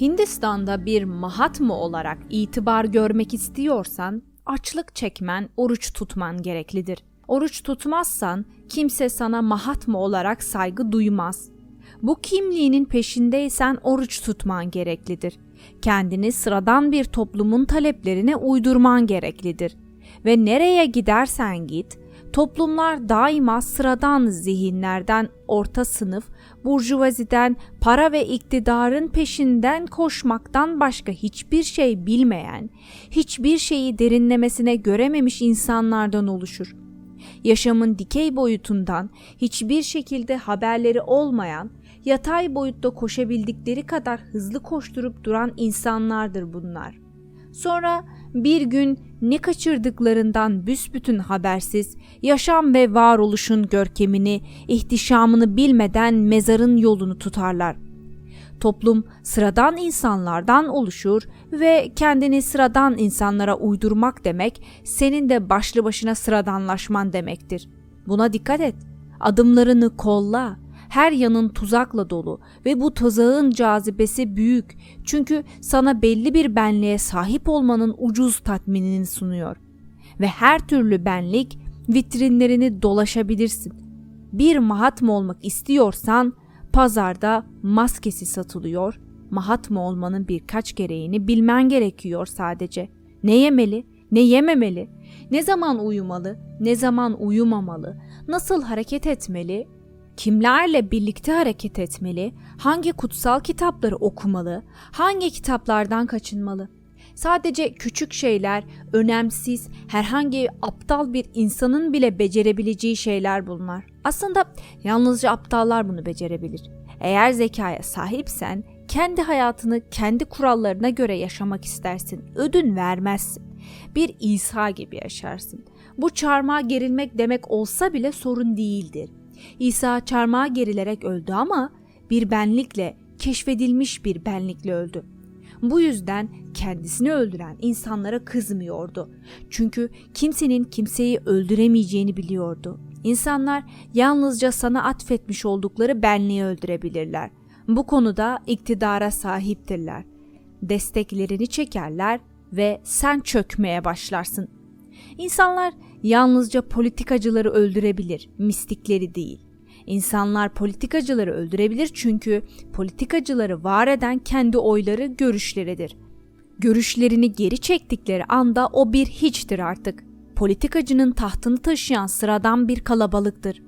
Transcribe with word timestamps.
Hindistan'da 0.00 0.86
bir 0.86 1.04
Mahatma 1.04 1.74
olarak 1.74 2.18
itibar 2.30 2.84
görmek 2.84 3.34
istiyorsan 3.34 4.22
açlık 4.46 4.94
çekmen, 4.94 5.48
oruç 5.56 5.92
tutman 5.92 6.42
gereklidir. 6.42 6.98
Oruç 7.28 7.62
tutmazsan 7.62 8.44
kimse 8.68 9.08
sana 9.08 9.42
Mahatma 9.42 9.98
olarak 9.98 10.42
saygı 10.42 10.92
duymaz. 10.92 11.50
Bu 12.02 12.20
kimliğinin 12.22 12.84
peşindeysen 12.84 13.78
oruç 13.82 14.22
tutman 14.22 14.70
gereklidir. 14.70 15.38
Kendini 15.82 16.32
sıradan 16.32 16.92
bir 16.92 17.04
toplumun 17.04 17.64
taleplerine 17.64 18.36
uydurman 18.36 19.06
gereklidir. 19.06 19.76
Ve 20.24 20.44
nereye 20.44 20.86
gidersen 20.86 21.66
git, 21.66 21.98
toplumlar 22.32 23.08
daima 23.08 23.60
sıradan 23.60 24.26
zihinlerden 24.26 25.28
orta 25.48 25.84
sınıf, 25.84 26.24
burjuvaziden, 26.64 27.56
para 27.80 28.12
ve 28.12 28.26
iktidarın 28.26 29.08
peşinden 29.08 29.86
koşmaktan 29.86 30.80
başka 30.80 31.12
hiçbir 31.12 31.62
şey 31.62 32.06
bilmeyen, 32.06 32.70
hiçbir 33.10 33.58
şeyi 33.58 33.98
derinlemesine 33.98 34.76
görememiş 34.76 35.42
insanlardan 35.42 36.26
oluşur. 36.26 36.76
Yaşamın 37.44 37.98
dikey 37.98 38.36
boyutundan 38.36 39.10
hiçbir 39.38 39.82
şekilde 39.82 40.36
haberleri 40.36 41.00
olmayan, 41.00 41.70
yatay 42.04 42.54
boyutta 42.54 42.90
koşabildikleri 42.90 43.86
kadar 43.86 44.20
hızlı 44.20 44.62
koşturup 44.62 45.24
duran 45.24 45.52
insanlardır 45.56 46.52
bunlar. 46.52 46.98
Sonra 47.52 48.04
bir 48.34 48.62
gün 48.62 48.98
ne 49.22 49.38
kaçırdıklarından 49.38 50.66
büsbütün 50.66 51.18
habersiz, 51.18 51.96
yaşam 52.22 52.74
ve 52.74 52.94
varoluşun 52.94 53.62
görkemini, 53.62 54.40
ihtişamını 54.68 55.56
bilmeden 55.56 56.14
mezarın 56.14 56.76
yolunu 56.76 57.18
tutarlar. 57.18 57.76
Toplum 58.60 59.04
sıradan 59.22 59.76
insanlardan 59.76 60.68
oluşur 60.68 61.22
ve 61.52 61.92
kendini 61.96 62.42
sıradan 62.42 62.98
insanlara 62.98 63.56
uydurmak 63.56 64.24
demek 64.24 64.62
senin 64.84 65.28
de 65.28 65.50
başlı 65.50 65.84
başına 65.84 66.14
sıradanlaşman 66.14 67.12
demektir. 67.12 67.68
Buna 68.06 68.32
dikkat 68.32 68.60
et. 68.60 68.74
Adımlarını 69.20 69.96
kolla, 69.96 70.56
her 70.88 71.12
yanın 71.12 71.48
tuzakla 71.48 72.10
dolu 72.10 72.40
ve 72.66 72.80
bu 72.80 72.94
tuzağın 72.94 73.50
cazibesi 73.50 74.36
büyük 74.36 74.78
çünkü 75.04 75.44
sana 75.60 76.02
belli 76.02 76.34
bir 76.34 76.56
benliğe 76.56 76.98
sahip 76.98 77.48
olmanın 77.48 77.94
ucuz 77.98 78.38
tatminini 78.38 79.06
sunuyor. 79.06 79.56
Ve 80.20 80.26
her 80.26 80.68
türlü 80.68 81.04
benlik 81.04 81.58
vitrinlerini 81.88 82.82
dolaşabilirsin. 82.82 83.72
Bir 84.32 84.58
mahatma 84.58 85.12
olmak 85.12 85.44
istiyorsan 85.44 86.32
pazarda 86.72 87.46
maskesi 87.62 88.26
satılıyor. 88.26 89.00
Mahatma 89.30 89.88
olmanın 89.88 90.28
birkaç 90.28 90.76
gereğini 90.76 91.28
bilmen 91.28 91.68
gerekiyor 91.68 92.26
sadece. 92.26 92.88
Ne 93.22 93.36
yemeli, 93.36 93.86
ne 94.12 94.20
yememeli, 94.20 94.90
ne 95.30 95.42
zaman 95.42 95.86
uyumalı, 95.86 96.38
ne 96.60 96.76
zaman 96.76 97.22
uyumamalı, 97.22 97.96
nasıl 98.28 98.62
hareket 98.62 99.06
etmeli, 99.06 99.68
kimlerle 100.18 100.90
birlikte 100.90 101.32
hareket 101.32 101.78
etmeli, 101.78 102.34
hangi 102.58 102.92
kutsal 102.92 103.40
kitapları 103.40 103.96
okumalı, 103.96 104.62
hangi 104.92 105.30
kitaplardan 105.30 106.06
kaçınmalı. 106.06 106.68
Sadece 107.14 107.74
küçük 107.74 108.12
şeyler, 108.12 108.64
önemsiz, 108.92 109.68
herhangi 109.88 110.48
aptal 110.62 111.12
bir 111.12 111.26
insanın 111.34 111.92
bile 111.92 112.18
becerebileceği 112.18 112.96
şeyler 112.96 113.46
bunlar. 113.46 113.84
Aslında 114.04 114.44
yalnızca 114.84 115.30
aptallar 115.30 115.88
bunu 115.88 116.06
becerebilir. 116.06 116.62
Eğer 117.00 117.30
zekaya 117.30 117.82
sahipsen, 117.82 118.64
kendi 118.88 119.22
hayatını 119.22 119.80
kendi 119.90 120.24
kurallarına 120.24 120.88
göre 120.90 121.16
yaşamak 121.16 121.64
istersin. 121.64 122.24
Ödün 122.36 122.76
vermezsin. 122.76 123.42
Bir 123.94 124.14
İsa 124.20 124.70
gibi 124.70 124.96
yaşarsın. 124.96 125.64
Bu 125.98 126.10
çarmıha 126.10 126.60
gerilmek 126.60 127.18
demek 127.18 127.50
olsa 127.50 127.92
bile 127.92 128.12
sorun 128.12 128.56
değildir. 128.56 129.10
İsa 129.58 130.04
çarmıha 130.04 130.46
gerilerek 130.46 131.04
öldü 131.04 131.32
ama 131.32 131.70
bir 132.10 132.30
benlikle, 132.30 132.96
keşfedilmiş 133.18 134.04
bir 134.04 134.24
benlikle 134.24 134.74
öldü. 134.74 135.04
Bu 135.62 135.80
yüzden 135.80 136.28
kendisini 136.54 137.12
öldüren 137.12 137.56
insanlara 137.60 138.24
kızmıyordu. 138.24 139.10
Çünkü 139.50 139.90
kimsenin 140.14 140.64
kimseyi 140.64 141.18
öldüremeyeceğini 141.26 142.16
biliyordu. 142.16 142.80
İnsanlar 143.04 143.64
yalnızca 143.94 144.52
sana 144.52 144.84
atfetmiş 144.84 145.44
oldukları 145.44 146.02
benliği 146.02 146.44
öldürebilirler. 146.44 147.30
Bu 147.68 147.86
konuda 147.86 148.38
iktidara 148.46 149.10
sahiptirler. 149.10 150.04
Desteklerini 150.62 151.46
çekerler 151.46 152.20
ve 152.52 152.80
sen 152.84 153.20
çökmeye 153.20 153.84
başlarsın. 153.84 154.48
İnsanlar 155.18 155.74
yalnızca 156.02 156.62
politikacıları 156.62 157.50
öldürebilir, 157.50 158.28
mistikleri 158.38 159.14
değil. 159.14 159.40
İnsanlar 159.86 160.54
politikacıları 160.54 161.32
öldürebilir 161.32 161.90
çünkü 161.94 162.42
politikacıları 162.72 163.64
var 163.64 163.88
eden 163.88 164.18
kendi 164.18 164.58
oyları 164.58 165.06
görüşleridir. 165.06 165.96
Görüşlerini 166.58 167.32
geri 167.32 167.58
çektikleri 167.58 168.24
anda 168.24 168.66
o 168.66 168.92
bir 168.92 169.06
hiçtir 169.06 169.58
artık. 169.58 170.04
Politikacının 170.36 171.12
tahtını 171.12 171.56
taşıyan 171.56 172.06
sıradan 172.06 172.68
bir 172.68 172.80
kalabalıktır. 172.80 173.62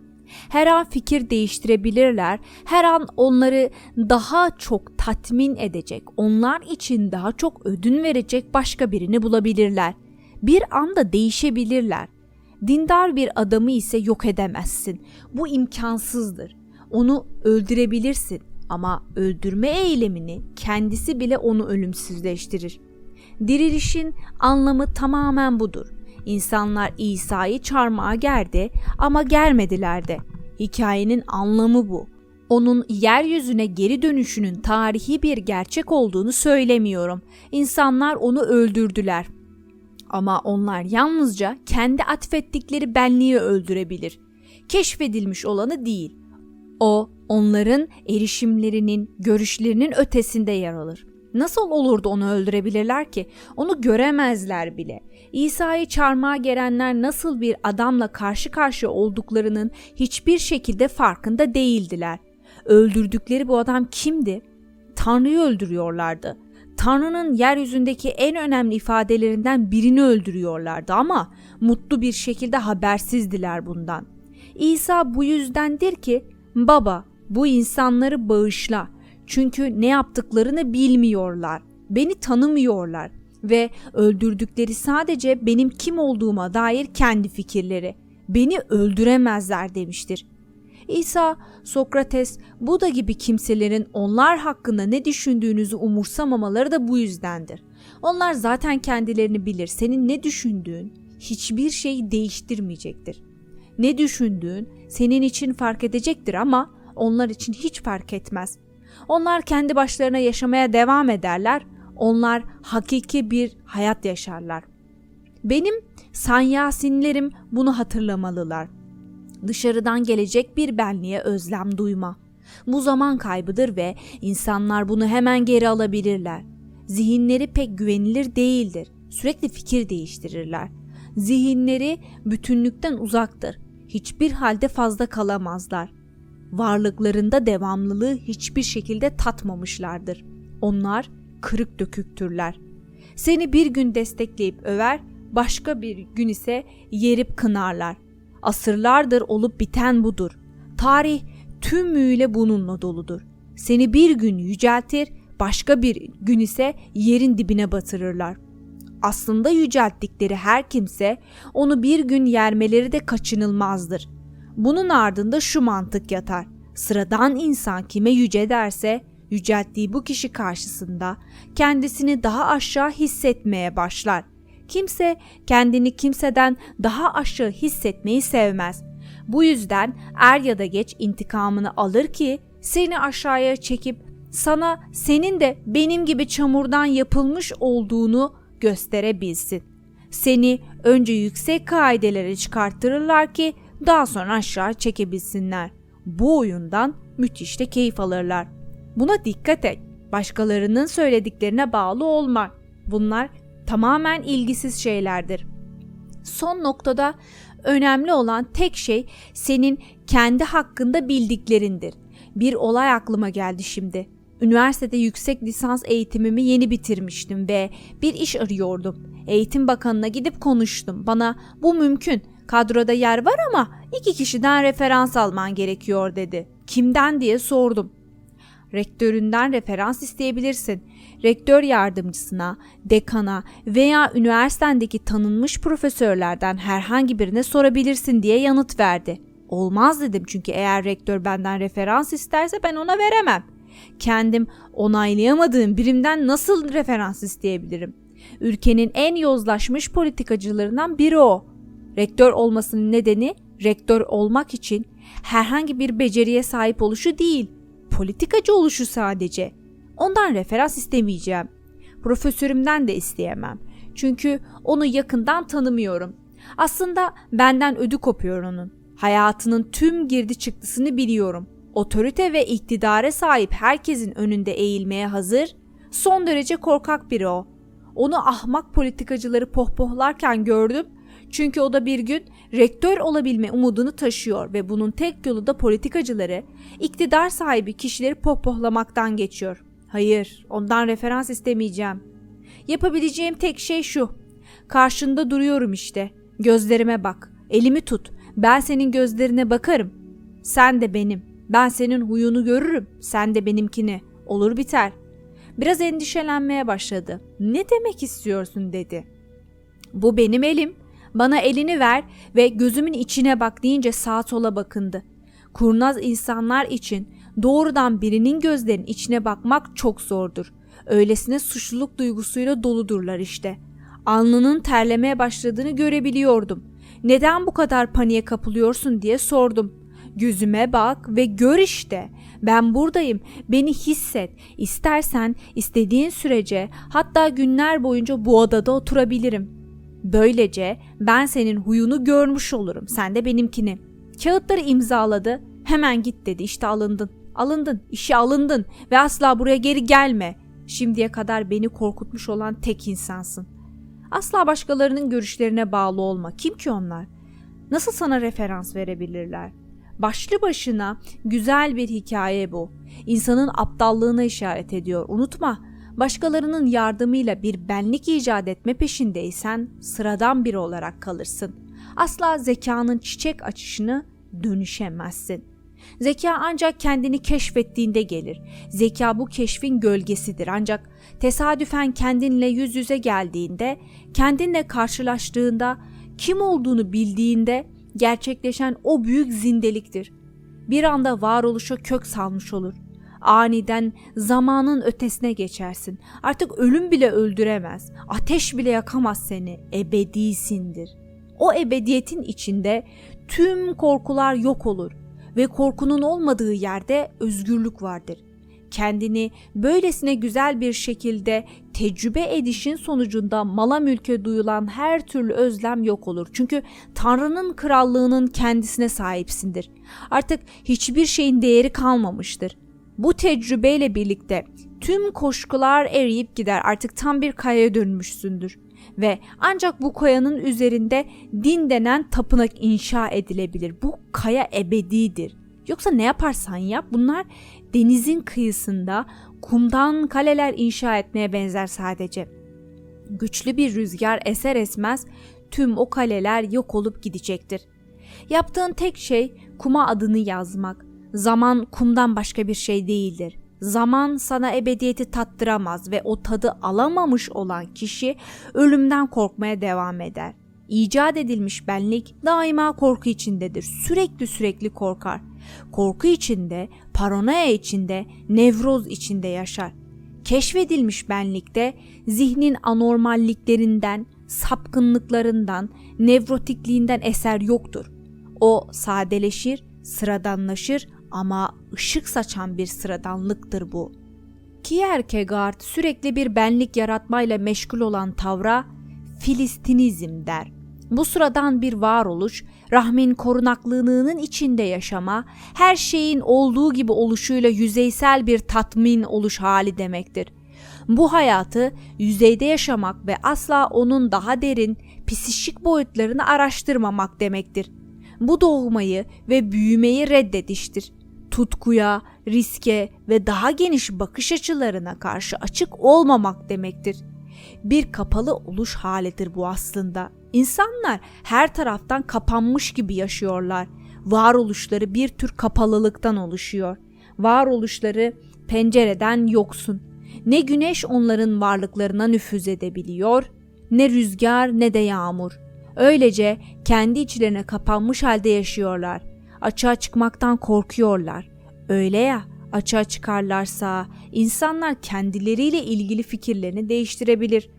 Her 0.48 0.66
an 0.66 0.84
fikir 0.90 1.30
değiştirebilirler, 1.30 2.38
her 2.64 2.84
an 2.84 3.06
onları 3.16 3.70
daha 3.96 4.50
çok 4.50 4.98
tatmin 4.98 5.56
edecek, 5.56 6.02
onlar 6.16 6.60
için 6.70 7.12
daha 7.12 7.32
çok 7.32 7.66
ödün 7.66 8.02
verecek 8.02 8.54
başka 8.54 8.92
birini 8.92 9.22
bulabilirler. 9.22 9.94
Bir 10.42 10.62
anda 10.70 11.12
değişebilirler. 11.12 12.08
Dindar 12.66 13.16
bir 13.16 13.30
adamı 13.36 13.70
ise 13.70 13.98
yok 13.98 14.24
edemezsin. 14.24 15.02
Bu 15.34 15.48
imkansızdır. 15.48 16.56
Onu 16.90 17.26
öldürebilirsin 17.44 18.40
ama 18.68 19.02
öldürme 19.16 19.68
eylemini 19.68 20.42
kendisi 20.56 21.20
bile 21.20 21.38
onu 21.38 21.66
ölümsüzleştirir. 21.66 22.80
Dirilişin 23.46 24.14
anlamı 24.40 24.94
tamamen 24.94 25.60
budur. 25.60 25.86
İnsanlar 26.26 26.92
İsa'yı 26.98 27.58
çarmıha 27.58 28.14
gerdi 28.14 28.70
ama 28.98 29.22
germediler 29.22 30.08
de. 30.08 30.18
Hikayenin 30.60 31.22
anlamı 31.26 31.88
bu. 31.88 32.06
Onun 32.48 32.84
yeryüzüne 32.88 33.66
geri 33.66 34.02
dönüşünün 34.02 34.54
tarihi 34.54 35.22
bir 35.22 35.36
gerçek 35.36 35.92
olduğunu 35.92 36.32
söylemiyorum. 36.32 37.22
İnsanlar 37.52 38.14
onu 38.14 38.40
öldürdüler. 38.40 39.26
Ama 40.10 40.40
onlar 40.44 40.82
yalnızca 40.82 41.56
kendi 41.66 42.02
atfettikleri 42.02 42.94
benliği 42.94 43.38
öldürebilir. 43.38 44.20
Keşfedilmiş 44.68 45.46
olanı 45.46 45.86
değil. 45.86 46.16
O 46.80 47.10
onların 47.28 47.88
erişimlerinin, 48.08 49.10
görüşlerinin 49.18 49.98
ötesinde 49.98 50.52
yer 50.52 50.74
alır. 50.74 51.06
Nasıl 51.34 51.70
olurdu 51.70 52.08
onu 52.08 52.30
öldürebilirler 52.30 53.12
ki? 53.12 53.26
Onu 53.56 53.80
göremezler 53.80 54.76
bile. 54.76 55.00
İsa'yı 55.32 55.86
çarmıha 55.86 56.36
gerenler 56.36 56.94
nasıl 56.94 57.40
bir 57.40 57.56
adamla 57.62 58.08
karşı 58.08 58.50
karşıya 58.50 58.92
olduklarının 58.92 59.70
hiçbir 59.96 60.38
şekilde 60.38 60.88
farkında 60.88 61.54
değildiler. 61.54 62.18
Öldürdükleri 62.64 63.48
bu 63.48 63.58
adam 63.58 63.88
kimdi? 63.90 64.40
Tanrı'yı 64.96 65.38
öldürüyorlardı. 65.38 66.36
Tanrı'nın 66.80 67.34
yeryüzündeki 67.34 68.08
en 68.08 68.36
önemli 68.36 68.74
ifadelerinden 68.74 69.70
birini 69.70 70.02
öldürüyorlardı 70.02 70.92
ama 70.92 71.34
mutlu 71.60 72.00
bir 72.00 72.12
şekilde 72.12 72.56
habersizdiler 72.56 73.66
bundan. 73.66 74.06
İsa 74.54 75.14
bu 75.14 75.24
yüzdendir 75.24 75.94
ki 75.94 76.24
baba 76.54 77.04
bu 77.30 77.46
insanları 77.46 78.28
bağışla 78.28 78.88
çünkü 79.26 79.80
ne 79.80 79.86
yaptıklarını 79.86 80.72
bilmiyorlar. 80.72 81.62
Beni 81.90 82.14
tanımıyorlar 82.14 83.10
ve 83.44 83.70
öldürdükleri 83.92 84.74
sadece 84.74 85.46
benim 85.46 85.70
kim 85.70 85.98
olduğuma 85.98 86.54
dair 86.54 86.86
kendi 86.86 87.28
fikirleri. 87.28 87.94
Beni 88.28 88.58
öldüremezler 88.68 89.74
demiştir. 89.74 90.26
İsa, 90.90 91.36
Sokrates, 91.64 92.38
Buda 92.60 92.88
gibi 92.88 93.14
kimselerin 93.14 93.88
onlar 93.92 94.38
hakkında 94.38 94.82
ne 94.82 95.04
düşündüğünüzü 95.04 95.76
umursamamaları 95.76 96.70
da 96.70 96.88
bu 96.88 96.98
yüzdendir. 96.98 97.62
Onlar 98.02 98.32
zaten 98.32 98.78
kendilerini 98.78 99.46
bilir. 99.46 99.66
Senin 99.66 100.08
ne 100.08 100.22
düşündüğün 100.22 100.94
hiçbir 101.20 101.70
şeyi 101.70 102.10
değiştirmeyecektir. 102.10 103.22
Ne 103.78 103.98
düşündüğün 103.98 104.68
senin 104.88 105.22
için 105.22 105.52
fark 105.52 105.84
edecektir 105.84 106.34
ama 106.34 106.70
onlar 106.96 107.28
için 107.30 107.52
hiç 107.52 107.82
fark 107.82 108.12
etmez. 108.12 108.58
Onlar 109.08 109.42
kendi 109.42 109.76
başlarına 109.76 110.18
yaşamaya 110.18 110.72
devam 110.72 111.10
ederler. 111.10 111.66
Onlar 111.96 112.42
hakiki 112.62 113.30
bir 113.30 113.56
hayat 113.64 114.04
yaşarlar. 114.04 114.64
Benim 115.44 115.74
sanyasinlerim 116.12 117.30
bunu 117.52 117.78
hatırlamalılar. 117.78 118.68
Dışarıdan 119.46 120.04
gelecek 120.04 120.56
bir 120.56 120.78
benliğe 120.78 121.20
özlem 121.20 121.78
duyma. 121.78 122.16
Bu 122.66 122.80
zaman 122.80 123.18
kaybıdır 123.18 123.76
ve 123.76 123.94
insanlar 124.20 124.88
bunu 124.88 125.06
hemen 125.06 125.44
geri 125.44 125.68
alabilirler. 125.68 126.44
Zihinleri 126.86 127.46
pek 127.46 127.78
güvenilir 127.78 128.36
değildir. 128.36 128.88
Sürekli 129.10 129.48
fikir 129.48 129.88
değiştirirler. 129.88 130.68
Zihinleri 131.16 131.98
bütünlükten 132.24 132.98
uzaktır. 132.98 133.58
Hiçbir 133.88 134.32
halde 134.32 134.68
fazla 134.68 135.06
kalamazlar. 135.06 135.92
Varlıklarında 136.52 137.46
devamlılığı 137.46 138.14
hiçbir 138.14 138.62
şekilde 138.62 139.16
tatmamışlardır. 139.16 140.24
Onlar 140.60 141.10
kırık 141.40 141.78
döküktürler. 141.78 142.60
Seni 143.16 143.52
bir 143.52 143.66
gün 143.66 143.94
destekleyip 143.94 144.62
över, 144.62 145.00
başka 145.32 145.82
bir 145.82 145.98
gün 145.98 146.28
ise 146.28 146.64
yerip 146.90 147.36
kınarlar. 147.36 147.96
Asırlardır 148.42 149.22
olup 149.28 149.60
biten 149.60 150.04
budur. 150.04 150.38
Tarih 150.78 151.22
tümüyle 151.60 152.34
bununla 152.34 152.82
doludur. 152.82 153.20
Seni 153.56 153.92
bir 153.92 154.10
gün 154.10 154.38
yüceltir, 154.38 155.08
başka 155.40 155.82
bir 155.82 156.10
gün 156.20 156.38
ise 156.38 156.74
yerin 156.94 157.38
dibine 157.38 157.72
batırırlar. 157.72 158.36
Aslında 159.02 159.50
yücelttikleri 159.50 160.36
her 160.36 160.68
kimse 160.68 161.18
onu 161.54 161.82
bir 161.82 162.04
gün 162.04 162.24
yermeleri 162.24 162.92
de 162.92 162.98
kaçınılmazdır. 162.98 164.08
Bunun 164.56 164.88
ardında 164.88 165.40
şu 165.40 165.60
mantık 165.60 166.10
yatar. 166.10 166.46
Sıradan 166.74 167.36
insan 167.36 167.88
kime 167.88 168.10
yüce 168.10 168.48
derse 168.48 169.04
yücelttiği 169.30 169.92
bu 169.92 170.04
kişi 170.04 170.32
karşısında 170.32 171.16
kendisini 171.54 172.22
daha 172.22 172.46
aşağı 172.46 172.90
hissetmeye 172.90 173.76
başlar. 173.76 174.24
Kimse 174.70 175.16
kendini 175.46 175.96
kimseden 175.96 176.56
daha 176.82 177.12
aşağı 177.12 177.50
hissetmeyi 177.50 178.22
sevmez. 178.22 178.84
Bu 179.28 179.44
yüzden 179.44 179.94
er 180.20 180.40
ya 180.40 180.58
da 180.58 180.64
geç 180.64 180.96
intikamını 180.98 181.72
alır 181.76 182.06
ki 182.06 182.38
seni 182.60 183.00
aşağıya 183.00 183.56
çekip 183.56 183.96
sana 184.30 184.80
senin 184.92 185.40
de 185.40 185.58
benim 185.66 186.06
gibi 186.06 186.28
çamurdan 186.28 186.84
yapılmış 186.84 187.52
olduğunu 187.60 188.34
gösterebilsin. 188.60 189.62
Seni 190.10 190.60
önce 190.84 191.12
yüksek 191.12 191.68
kaidelere 191.68 192.36
çıkarttırırlar 192.36 193.34
ki 193.34 193.54
daha 193.86 194.06
sonra 194.06 194.32
aşağı 194.32 194.74
çekebilsinler. 194.74 195.70
Bu 196.06 196.38
oyundan 196.38 196.94
müthiş 197.18 197.60
de 197.60 197.66
keyif 197.66 198.00
alırlar. 198.00 198.48
Buna 198.96 199.24
dikkat 199.24 199.64
et. 199.64 199.78
Başkalarının 200.12 200.86
söylediklerine 200.86 201.72
bağlı 201.72 202.04
olma. 202.04 202.50
Bunlar 202.86 203.30
tamamen 203.70 204.22
ilgisiz 204.22 204.78
şeylerdir. 204.78 205.46
Son 206.24 206.62
noktada 206.62 207.14
önemli 207.64 208.12
olan 208.12 208.46
tek 208.52 208.76
şey 208.76 209.06
senin 209.34 209.78
kendi 210.06 210.44
hakkında 210.44 211.08
bildiklerindir. 211.08 211.94
Bir 212.36 212.54
olay 212.54 212.92
aklıma 212.92 213.28
geldi 213.28 213.62
şimdi. 213.62 214.08
Üniversitede 214.40 214.96
yüksek 214.96 215.42
lisans 215.42 215.82
eğitimimi 215.86 216.42
yeni 216.42 216.70
bitirmiştim 216.70 217.48
ve 217.48 217.70
bir 218.02 218.14
iş 218.14 218.36
arıyordum. 218.36 219.24
Eğitim 219.26 219.68
Bakanı'na 219.68 220.08
gidip 220.08 220.40
konuştum. 220.40 221.06
Bana 221.06 221.36
bu 221.62 221.74
mümkün. 221.74 222.22
Kadroda 222.46 222.92
yer 222.92 223.24
var 223.24 223.36
ama 223.50 223.70
iki 224.00 224.14
kişiden 224.14 224.62
referans 224.62 225.16
alman 225.16 225.54
gerekiyor 225.54 226.16
dedi. 226.16 226.48
Kimden 226.66 227.20
diye 227.20 227.38
sordum. 227.38 227.92
Rektöründen 228.74 229.52
referans 229.52 230.02
isteyebilirsin. 230.02 230.82
Rektör 231.24 231.62
yardımcısına, 231.62 232.58
dekana 232.84 233.44
veya 233.66 234.12
üniversitendeki 234.14 234.98
tanınmış 234.98 235.60
profesörlerden 235.60 236.56
herhangi 236.56 237.18
birine 237.18 237.42
sorabilirsin 237.42 238.22
diye 238.22 238.40
yanıt 238.40 238.80
verdi. 238.80 239.20
Olmaz 239.48 240.00
dedim 240.00 240.22
çünkü 240.26 240.52
eğer 240.52 240.84
rektör 240.84 241.24
benden 241.24 241.60
referans 241.60 242.12
isterse 242.12 242.56
ben 242.62 242.76
ona 242.76 242.98
veremem. 242.98 243.44
Kendim 243.98 244.46
onaylayamadığım 244.72 245.76
birimden 245.76 246.26
nasıl 246.26 246.72
referans 246.72 247.22
isteyebilirim? 247.22 247.94
Ülkenin 248.40 248.90
en 248.94 249.14
yozlaşmış 249.14 249.90
politikacılarından 249.90 250.98
biri 250.98 251.18
o. 251.18 251.44
Rektör 251.96 252.32
olmasının 252.32 252.92
nedeni 252.92 253.34
rektör 253.64 254.00
olmak 254.00 254.54
için 254.54 254.86
herhangi 255.22 255.78
bir 255.78 255.98
beceriye 255.98 256.42
sahip 256.42 256.82
oluşu 256.82 257.18
değil, 257.18 257.50
politikacı 257.90 258.54
oluşu 258.54 258.86
sadece. 258.86 259.59
Ondan 260.00 260.34
referans 260.34 260.78
istemeyeceğim. 260.78 261.48
Profesörümden 262.02 262.88
de 262.88 262.94
isteyemem. 262.94 263.58
Çünkü 263.94 264.40
onu 264.64 264.84
yakından 264.84 265.46
tanımıyorum. 265.46 266.16
Aslında 266.56 267.14
benden 267.32 267.76
ödü 267.76 267.98
kopuyor 267.98 268.42
onun. 268.42 268.72
Hayatının 268.96 269.70
tüm 269.72 270.08
girdi 270.08 270.34
çıktısını 270.34 270.96
biliyorum. 270.96 271.48
Otorite 271.74 272.32
ve 272.32 272.46
iktidara 272.46 273.12
sahip 273.12 273.52
herkesin 273.52 274.18
önünde 274.18 274.52
eğilmeye 274.52 275.06
hazır, 275.06 275.56
son 275.90 276.26
derece 276.26 276.56
korkak 276.56 277.10
biri 277.10 277.28
o. 277.28 277.46
Onu 277.94 278.28
ahmak 278.28 278.74
politikacıları 278.74 279.52
pohpohlarken 279.52 280.44
gördüm 280.44 280.86
çünkü 281.30 281.60
o 281.60 281.72
da 281.72 281.86
bir 281.86 281.98
gün 281.98 282.24
rektör 282.52 282.98
olabilme 282.98 283.52
umudunu 283.52 283.92
taşıyor 283.92 284.52
ve 284.52 284.68
bunun 284.68 284.90
tek 284.90 285.26
yolu 285.26 285.46
da 285.46 285.56
politikacıları, 285.56 286.42
iktidar 286.80 287.30
sahibi 287.30 287.72
kişileri 287.72 288.14
pohpohlamaktan 288.14 289.16
geçiyor. 289.16 289.64
Hayır, 289.92 290.46
ondan 290.50 290.86
referans 290.86 291.30
istemeyeceğim. 291.30 292.02
Yapabileceğim 292.68 293.34
tek 293.34 293.58
şey 293.58 293.82
şu. 293.82 294.10
Karşında 294.68 295.30
duruyorum 295.30 295.72
işte. 295.72 296.10
Gözlerime 296.38 297.04
bak. 297.04 297.32
Elimi 297.50 297.80
tut. 297.80 298.10
Ben 298.36 298.60
senin 298.60 298.90
gözlerine 298.90 299.50
bakarım. 299.50 299.92
Sen 300.42 300.80
de 300.80 300.94
benim. 300.94 301.22
Ben 301.48 301.68
senin 301.68 302.00
huyunu 302.00 302.44
görürüm. 302.44 302.86
Sen 303.00 303.34
de 303.34 303.46
benimkini. 303.46 304.00
Olur 304.26 304.56
biter. 304.56 304.92
Biraz 305.58 305.80
endişelenmeye 305.80 306.66
başladı. 306.66 307.20
Ne 307.40 307.64
demek 307.68 308.02
istiyorsun 308.02 308.72
dedi. 308.72 309.04
Bu 309.92 310.16
benim 310.16 310.42
elim. 310.44 310.74
Bana 311.14 311.38
elini 311.38 311.80
ver 311.80 312.04
ve 312.36 312.48
gözümün 312.48 312.92
içine 312.92 313.40
bak 313.40 313.62
deyince 313.62 313.92
sağa 313.92 314.22
sola 314.22 314.56
bakındı. 314.56 315.02
Kurnaz 315.52 315.96
insanlar 316.02 316.66
için 316.66 317.08
doğrudan 317.42 318.00
birinin 318.00 318.40
gözlerinin 318.40 318.86
içine 318.86 319.24
bakmak 319.24 319.76
çok 319.76 320.00
zordur. 320.00 320.52
Öylesine 320.86 321.38
suçluluk 321.38 321.98
duygusuyla 321.98 322.62
doludurlar 322.62 323.18
işte. 323.18 323.58
Alnının 324.06 324.60
terlemeye 324.60 325.18
başladığını 325.18 325.70
görebiliyordum. 325.70 326.64
Neden 327.04 327.46
bu 327.46 327.54
kadar 327.54 327.92
paniğe 327.92 328.24
kapılıyorsun 328.24 329.02
diye 329.02 329.18
sordum. 329.18 329.74
Gözüme 330.16 330.72
bak 330.72 331.16
ve 331.16 331.24
gör 331.24 331.58
işte. 331.58 332.10
Ben 332.42 332.74
buradayım. 332.74 333.20
Beni 333.48 333.74
hisset. 333.74 334.30
İstersen 334.58 335.36
istediğin 335.54 336.10
sürece 336.10 336.68
hatta 336.88 337.28
günler 337.28 337.82
boyunca 337.82 338.24
bu 338.24 338.38
odada 338.38 338.72
oturabilirim. 338.72 339.50
Böylece 340.04 340.80
ben 341.00 341.26
senin 341.26 341.56
huyunu 341.56 342.04
görmüş 342.04 342.54
olurum. 342.54 342.88
Sen 342.88 343.14
de 343.14 343.24
benimkini. 343.24 343.78
Kağıtları 344.24 344.60
imzaladı. 344.60 345.40
Hemen 345.64 346.02
git 346.02 346.26
dedi. 346.26 346.42
İşte 346.42 346.66
alındın. 346.66 347.19
Alındın. 347.34 347.82
işe 347.90 348.16
alındın 348.16 348.64
ve 348.90 348.98
asla 348.98 349.38
buraya 349.38 349.56
geri 349.56 349.84
gelme. 349.84 350.36
Şimdiye 350.66 351.12
kadar 351.12 351.50
beni 351.50 351.68
korkutmuş 351.68 352.28
olan 352.28 352.60
tek 352.60 352.88
insansın. 352.88 353.46
Asla 354.10 354.46
başkalarının 354.46 355.10
görüşlerine 355.10 355.72
bağlı 355.72 356.00
olma. 356.00 356.36
Kim 356.36 356.56
ki 356.56 356.70
onlar? 356.70 357.06
Nasıl 357.70 357.92
sana 357.92 358.20
referans 358.20 358.76
verebilirler? 358.76 359.52
Başlı 359.98 360.42
başına 360.42 361.00
güzel 361.24 361.76
bir 361.76 361.88
hikaye 361.88 362.52
bu. 362.52 362.72
İnsanın 363.06 363.50
aptallığına 363.54 364.22
işaret 364.22 364.72
ediyor. 364.72 365.04
Unutma, 365.08 365.60
başkalarının 365.96 366.66
yardımıyla 366.66 367.42
bir 367.42 367.68
benlik 367.68 368.08
icat 368.08 368.48
etme 368.48 368.74
peşindeysen 368.74 369.68
sıradan 369.80 370.44
biri 370.44 370.58
olarak 370.58 371.02
kalırsın. 371.02 371.54
Asla 371.96 372.38
zekanın 372.38 372.98
çiçek 372.98 373.42
açışını 373.42 374.06
dönüşemezsin. 374.42 375.44
Zeka 376.00 376.36
ancak 376.40 376.80
kendini 376.80 377.18
keşfettiğinde 377.18 378.02
gelir. 378.02 378.40
Zeka 378.68 379.18
bu 379.18 379.26
keşfin 379.26 379.80
gölgesidir 379.80 380.48
ancak 380.48 380.90
tesadüfen 381.20 381.92
kendinle 381.92 382.46
yüz 382.46 382.76
yüze 382.76 382.98
geldiğinde, 382.98 383.78
kendinle 384.14 384.66
karşılaştığında, 384.66 385.78
kim 386.18 386.40
olduğunu 386.40 386.92
bildiğinde 386.92 387.66
gerçekleşen 387.96 388.76
o 388.84 389.04
büyük 389.04 389.32
zindeliktir. 389.32 390.12
Bir 390.68 390.84
anda 390.84 391.22
varoluşa 391.22 391.76
kök 391.76 392.06
salmış 392.06 392.54
olur. 392.54 392.74
Aniden 393.20 393.92
zamanın 394.16 394.82
ötesine 394.82 395.32
geçersin. 395.32 395.98
Artık 396.22 396.58
ölüm 396.58 396.90
bile 396.90 397.10
öldüremez. 397.10 397.92
Ateş 398.08 398.56
bile 398.56 398.70
yakamaz 398.70 399.26
seni. 399.26 399.60
Ebedisindir. 399.74 400.90
O 401.38 401.52
ebediyetin 401.52 402.22
içinde 402.22 402.86
tüm 403.28 403.74
korkular 403.74 404.34
yok 404.34 404.66
olur 404.66 404.92
ve 405.40 405.46
korkunun 405.46 406.02
olmadığı 406.02 406.52
yerde 406.52 407.10
özgürlük 407.20 407.82
vardır. 407.82 408.18
Kendini 408.70 409.30
böylesine 409.54 410.14
güzel 410.14 410.60
bir 410.60 410.72
şekilde 410.72 411.46
tecrübe 411.74 412.36
edişin 412.36 412.76
sonucunda 412.76 413.44
mala 413.44 413.80
mülke 413.80 414.24
duyulan 414.24 414.70
her 414.70 415.06
türlü 415.06 415.32
özlem 415.32 415.84
yok 415.84 416.08
olur. 416.08 416.28
Çünkü 416.32 416.62
Tanrı'nın 416.94 417.52
krallığının 417.52 418.26
kendisine 418.26 418.88
sahipsindir. 418.88 419.70
Artık 420.10 420.40
hiçbir 420.64 421.06
şeyin 421.06 421.42
değeri 421.42 421.72
kalmamıştır. 421.72 422.56
Bu 422.98 423.14
tecrübeyle 423.14 423.94
birlikte 423.94 424.44
tüm 424.80 425.12
koşkular 425.12 425.88
eriyip 425.90 426.36
gider. 426.36 426.60
Artık 426.64 426.96
tam 426.96 427.20
bir 427.20 427.32
kayaya 427.32 427.74
dönmüşsündür 427.74 428.58
ve 428.98 429.18
ancak 429.38 429.82
bu 429.82 429.92
kayanın 429.92 430.36
üzerinde 430.36 431.06
din 431.32 431.70
denen 431.70 432.10
tapınak 432.10 432.50
inşa 432.60 433.08
edilebilir. 433.08 433.74
Bu 433.82 433.96
kaya 434.12 434.48
ebedidir. 434.54 435.36
Yoksa 435.68 435.90
ne 435.90 436.02
yaparsan 436.02 436.56
yap 436.56 436.84
bunlar 436.92 437.26
denizin 437.74 438.20
kıyısında 438.20 439.06
kumdan 439.42 440.06
kaleler 440.06 440.54
inşa 440.56 440.98
etmeye 440.98 441.32
benzer 441.32 441.66
sadece. 441.66 442.28
Güçlü 443.10 443.56
bir 443.56 443.74
rüzgar 443.74 444.22
eser 444.24 444.56
esmez 444.56 445.06
tüm 445.50 445.78
o 445.78 445.90
kaleler 445.90 446.42
yok 446.42 446.74
olup 446.74 447.02
gidecektir. 447.02 447.60
Yaptığın 448.30 448.72
tek 448.72 448.96
şey 448.96 449.34
kuma 449.58 449.86
adını 449.86 450.18
yazmak. 450.18 450.86
Zaman 451.14 451.64
kumdan 451.64 452.16
başka 452.16 452.48
bir 452.48 452.54
şey 452.54 452.86
değildir. 452.86 453.39
Zaman 453.60 454.16
sana 454.16 454.56
ebediyeti 454.56 455.10
tattıramaz 455.10 455.90
ve 455.90 456.02
o 456.04 456.22
tadı 456.22 456.58
alamamış 456.62 457.30
olan 457.30 457.66
kişi 457.74 458.16
ölümden 458.54 459.06
korkmaya 459.06 459.60
devam 459.60 460.00
eder. 460.00 460.34
İcat 460.68 461.16
edilmiş 461.16 461.68
benlik 461.68 462.14
daima 462.24 462.72
korku 462.72 463.08
içindedir. 463.08 463.62
Sürekli 463.62 464.26
sürekli 464.26 464.70
korkar. 464.70 465.20
Korku 465.72 466.06
içinde, 466.06 466.68
paranoya 466.94 467.52
içinde, 467.52 468.06
nevroz 468.28 468.86
içinde 468.86 469.28
yaşar. 469.28 469.72
Keşfedilmiş 470.24 471.08
benlikte 471.08 471.74
zihnin 472.06 472.56
anormalliklerinden, 472.62 474.06
sapkınlıklarından, 474.26 475.68
nevrotikliğinden 475.98 477.00
eser 477.02 477.40
yoktur. 477.40 477.92
O 478.40 478.68
sadeleşir, 478.72 479.64
sıradanlaşır 479.82 480.88
ama 481.10 481.59
ışık 481.74 482.08
saçan 482.08 482.58
bir 482.58 482.66
sıradanlıktır 482.66 483.72
bu. 483.72 483.92
Kierkegaard 484.64 485.60
sürekli 485.60 486.16
bir 486.16 486.36
benlik 486.36 486.76
yaratmayla 486.76 487.38
meşgul 487.38 487.80
olan 487.80 488.12
tavra 488.12 488.64
Filistinizm 489.20 490.26
der. 490.26 490.52
Bu 490.90 491.04
sıradan 491.04 491.62
bir 491.62 491.72
varoluş, 491.72 492.44
rahmin 492.72 493.14
korunaklığının 493.14 494.18
içinde 494.18 494.62
yaşama, 494.62 495.24
her 495.54 495.76
şeyin 495.76 496.20
olduğu 496.20 496.72
gibi 496.72 496.92
oluşuyla 496.92 497.48
yüzeysel 497.48 498.26
bir 498.26 498.38
tatmin 498.38 499.02
oluş 499.02 499.40
hali 499.40 499.78
demektir. 499.78 500.28
Bu 500.88 501.12
hayatı 501.12 501.72
yüzeyde 501.98 502.44
yaşamak 502.44 503.06
ve 503.06 503.16
asla 503.22 503.66
onun 503.66 504.12
daha 504.12 504.42
derin, 504.42 504.78
psişik 505.06 505.64
boyutlarını 505.64 506.26
araştırmamak 506.26 507.20
demektir. 507.20 507.70
Bu 508.20 508.40
doğmayı 508.40 509.04
ve 509.28 509.52
büyümeyi 509.52 510.08
reddediştir 510.08 510.92
tutkuya, 511.30 512.02
riske 512.28 512.88
ve 513.08 513.26
daha 513.26 513.50
geniş 513.50 513.92
bakış 513.92 514.32
açılarına 514.32 514.98
karşı 514.98 515.36
açık 515.36 515.80
olmamak 515.80 516.48
demektir. 516.48 516.96
Bir 517.64 517.92
kapalı 517.92 518.34
oluş 518.34 518.74
halidir 518.74 519.34
bu 519.34 519.48
aslında. 519.48 520.10
İnsanlar 520.32 521.00
her 521.22 521.54
taraftan 521.54 522.02
kapanmış 522.02 522.72
gibi 522.72 522.94
yaşıyorlar. 522.94 523.68
Varoluşları 524.04 524.94
bir 524.94 525.08
tür 525.08 525.28
kapalılıktan 525.28 526.16
oluşuyor. 526.16 526.76
Varoluşları 527.18 528.12
pencereden 528.48 529.26
yoksun. 529.26 529.82
Ne 530.26 530.40
güneş 530.40 530.84
onların 530.84 531.40
varlıklarına 531.40 532.06
nüfuz 532.06 532.48
edebiliyor, 532.48 533.30
ne 533.70 533.90
rüzgar 533.90 534.60
ne 534.60 534.74
de 534.74 534.78
yağmur. 534.78 535.40
Öylece 535.76 536.38
kendi 536.64 537.00
içlerine 537.00 537.42
kapanmış 537.42 538.02
halde 538.02 538.28
yaşıyorlar 538.28 539.09
açığa 539.40 539.74
çıkmaktan 539.74 540.36
korkuyorlar. 540.36 541.30
Öyle 541.68 541.98
ya, 541.98 542.22
açığa 542.52 542.84
çıkarlarsa 542.84 543.86
insanlar 544.12 544.80
kendileriyle 544.82 545.64
ilgili 545.64 546.02
fikirlerini 546.02 546.68
değiştirebilir. 546.68 547.50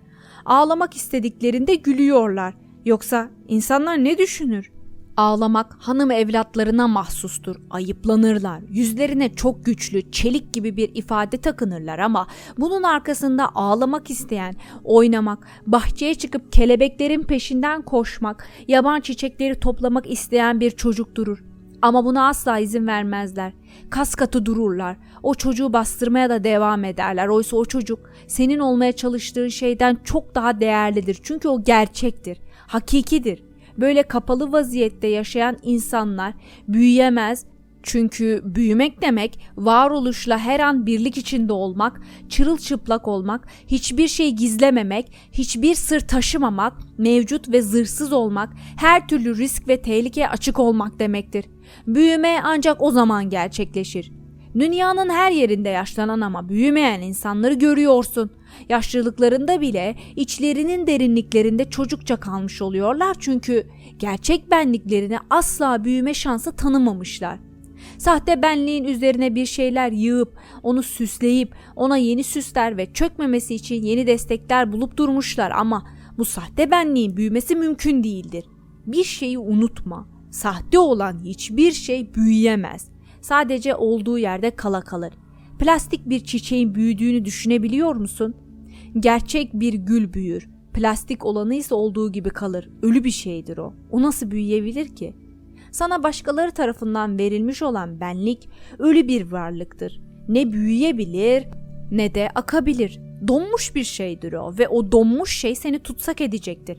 Ağlamak 0.46 0.96
istediklerinde 0.96 1.76
gülüyorlar. 1.76 2.54
Yoksa 2.86 3.30
insanlar 3.48 4.04
ne 4.04 4.18
düşünür? 4.18 4.72
Ağlamak 5.18 5.76
hanım 5.80 6.12
evlatlarına 6.12 6.88
mahsustur. 6.88 7.56
Ayıplanırlar. 7.70 8.62
Yüzlerine 8.70 9.34
çok 9.34 9.66
güçlü, 9.66 10.12
çelik 10.12 10.54
gibi 10.54 10.78
bir 10.78 10.96
ifade 10.96 11.38
takınırlar 11.38 12.00
ama 12.00 12.28
bunun 12.58 12.84
arkasında 12.84 13.50
ağlamak 13.56 14.10
isteyen, 14.10 14.56
oynamak, 14.84 15.48
bahçeye 15.68 16.16
çıkıp 16.16 16.54
kelebeklerin 16.54 17.24
peşinden 17.24 17.82
koşmak, 17.82 18.48
yaban 18.68 19.02
çiçekleri 19.02 19.60
toplamak 19.60 20.12
isteyen 20.12 20.60
bir 20.60 20.72
çocuk 20.72 21.16
durur. 21.16 21.51
Ama 21.82 22.06
buna 22.06 22.28
asla 22.28 22.60
izin 22.60 22.88
vermezler. 22.88 23.54
Kas 23.90 24.16
katı 24.16 24.46
dururlar. 24.46 24.98
O 25.24 25.34
çocuğu 25.34 25.74
bastırmaya 25.74 26.30
da 26.30 26.44
devam 26.44 26.86
ederler. 26.86 27.28
Oysa 27.28 27.58
o 27.58 27.66
çocuk 27.66 28.00
senin 28.28 28.60
olmaya 28.60 28.92
çalıştığın 28.92 29.48
şeyden 29.48 29.98
çok 30.04 30.36
daha 30.36 30.60
değerlidir. 30.60 31.18
Çünkü 31.24 31.48
o 31.48 31.64
gerçektir, 31.64 32.38
hakikidir. 32.68 33.44
Böyle 33.78 34.04
kapalı 34.04 34.52
vaziyette 34.52 35.08
yaşayan 35.08 35.58
insanlar 35.64 36.34
büyüyemez, 36.68 37.46
çünkü 37.84 38.42
büyümek 38.46 39.02
demek 39.02 39.40
varoluşla 39.58 40.38
her 40.38 40.60
an 40.60 40.86
birlik 40.86 41.18
içinde 41.18 41.54
olmak, 41.54 42.02
çırılçıplak 42.30 43.08
olmak, 43.08 43.48
hiçbir 43.68 44.08
şey 44.08 44.32
gizlememek, 44.32 45.12
hiçbir 45.32 45.76
sır 45.76 46.00
taşımamak, 46.00 46.74
mevcut 46.98 47.50
ve 47.52 47.62
zırhsız 47.62 48.14
olmak, 48.14 48.50
her 48.78 49.08
türlü 49.08 49.38
risk 49.38 49.68
ve 49.68 49.82
tehlikeye 49.82 50.30
açık 50.30 50.60
olmak 50.60 51.00
demektir. 51.00 51.46
Büyüme 51.88 52.40
ancak 52.44 52.82
o 52.82 52.92
zaman 52.92 53.30
gerçekleşir. 53.30 54.12
Dünyanın 54.60 55.10
her 55.10 55.32
yerinde 55.32 55.70
yaşlanan 55.70 56.22
ama 56.22 56.50
büyümeyen 56.50 57.02
insanları 57.02 57.54
görüyorsun. 57.54 58.32
Yaşlılıklarında 58.70 59.62
bile 59.62 59.96
içlerinin 60.16 60.88
derinliklerinde 60.88 61.70
çocukça 61.70 62.16
kalmış 62.16 62.62
oluyorlar 62.62 63.16
çünkü 63.20 63.68
gerçek 64.00 64.52
benliklerini 64.52 65.18
asla 65.30 65.84
büyüme 65.84 66.14
şansı 66.14 66.56
tanımamışlar. 66.56 67.40
Sahte 67.98 68.42
benliğin 68.42 68.84
üzerine 68.84 69.36
bir 69.36 69.46
şeyler 69.46 69.92
yığıp, 69.92 70.38
onu 70.64 70.84
süsleyip, 70.84 71.56
ona 71.76 71.98
yeni 71.98 72.24
süsler 72.24 72.78
ve 72.78 72.94
çökmemesi 72.94 73.56
için 73.56 73.84
yeni 73.84 74.08
destekler 74.08 74.72
bulup 74.72 74.98
durmuşlar 74.98 75.52
ama 75.52 75.88
bu 76.18 76.26
sahte 76.26 76.72
benliğin 76.72 77.18
büyümesi 77.18 77.56
mümkün 77.56 78.04
değildir. 78.04 78.46
Bir 78.86 79.04
şeyi 79.04 79.40
unutma. 79.40 80.11
Sahte 80.32 80.80
olan 80.80 81.20
hiçbir 81.24 81.72
şey 81.72 82.14
büyüyemez. 82.14 82.88
Sadece 83.22 83.76
olduğu 83.76 84.18
yerde 84.18 84.56
kala 84.56 84.82
kalır. 84.82 85.14
Plastik 85.60 86.10
bir 86.10 86.24
çiçeğin 86.24 86.76
büyüdüğünü 86.76 87.26
düşünebiliyor 87.26 87.96
musun? 87.96 88.36
Gerçek 89.00 89.54
bir 89.54 89.74
gül 89.74 90.14
büyür. 90.14 90.50
Plastik 90.74 91.26
olanı 91.26 91.56
ise 91.56 91.76
olduğu 91.76 92.12
gibi 92.12 92.30
kalır. 92.30 92.70
Ölü 92.82 93.04
bir 93.04 93.12
şeydir 93.12 93.58
o. 93.58 93.74
O 93.92 94.02
nasıl 94.02 94.32
büyüyebilir 94.32 94.96
ki? 94.96 95.14
Sana 95.72 96.04
başkaları 96.04 96.52
tarafından 96.52 97.20
verilmiş 97.20 97.62
olan 97.62 98.00
benlik 98.00 98.50
ölü 98.80 99.08
bir 99.08 99.32
varlıktır. 99.32 100.02
Ne 100.28 100.54
büyüyebilir 100.54 101.48
ne 101.92 102.16
de 102.16 102.30
akabilir. 102.36 103.00
Donmuş 103.28 103.76
bir 103.76 103.84
şeydir 103.84 104.34
o 104.34 104.58
ve 104.60 104.68
o 104.68 104.92
donmuş 104.92 105.38
şey 105.38 105.56
seni 105.56 105.80
tutsak 105.80 106.22
edecektir. 106.22 106.78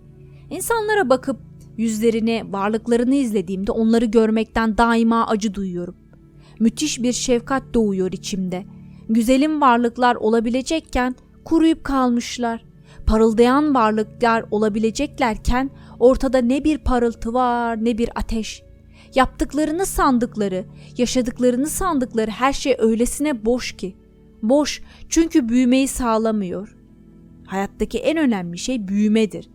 İnsanlara 0.50 1.10
bakıp 1.10 1.51
yüzlerini, 1.76 2.44
varlıklarını 2.50 3.14
izlediğimde 3.14 3.72
onları 3.72 4.04
görmekten 4.04 4.78
daima 4.78 5.26
acı 5.26 5.54
duyuyorum. 5.54 5.96
Müthiş 6.60 7.02
bir 7.02 7.12
şefkat 7.12 7.62
doğuyor 7.74 8.12
içimde. 8.12 8.64
Güzelim 9.08 9.60
varlıklar 9.60 10.14
olabilecekken 10.14 11.14
kuruyup 11.44 11.84
kalmışlar. 11.84 12.64
Parıldayan 13.06 13.74
varlıklar 13.74 14.44
olabileceklerken 14.50 15.70
ortada 15.98 16.38
ne 16.38 16.64
bir 16.64 16.78
parıltı 16.78 17.34
var 17.34 17.84
ne 17.84 17.98
bir 17.98 18.10
ateş. 18.14 18.62
Yaptıklarını 19.14 19.86
sandıkları, 19.86 20.64
yaşadıklarını 20.98 21.66
sandıkları 21.66 22.30
her 22.30 22.52
şey 22.52 22.76
öylesine 22.78 23.44
boş 23.44 23.76
ki. 23.76 23.96
Boş 24.42 24.82
çünkü 25.08 25.48
büyümeyi 25.48 25.88
sağlamıyor. 25.88 26.76
Hayattaki 27.46 27.98
en 27.98 28.16
önemli 28.16 28.58
şey 28.58 28.88
büyümedir. 28.88 29.48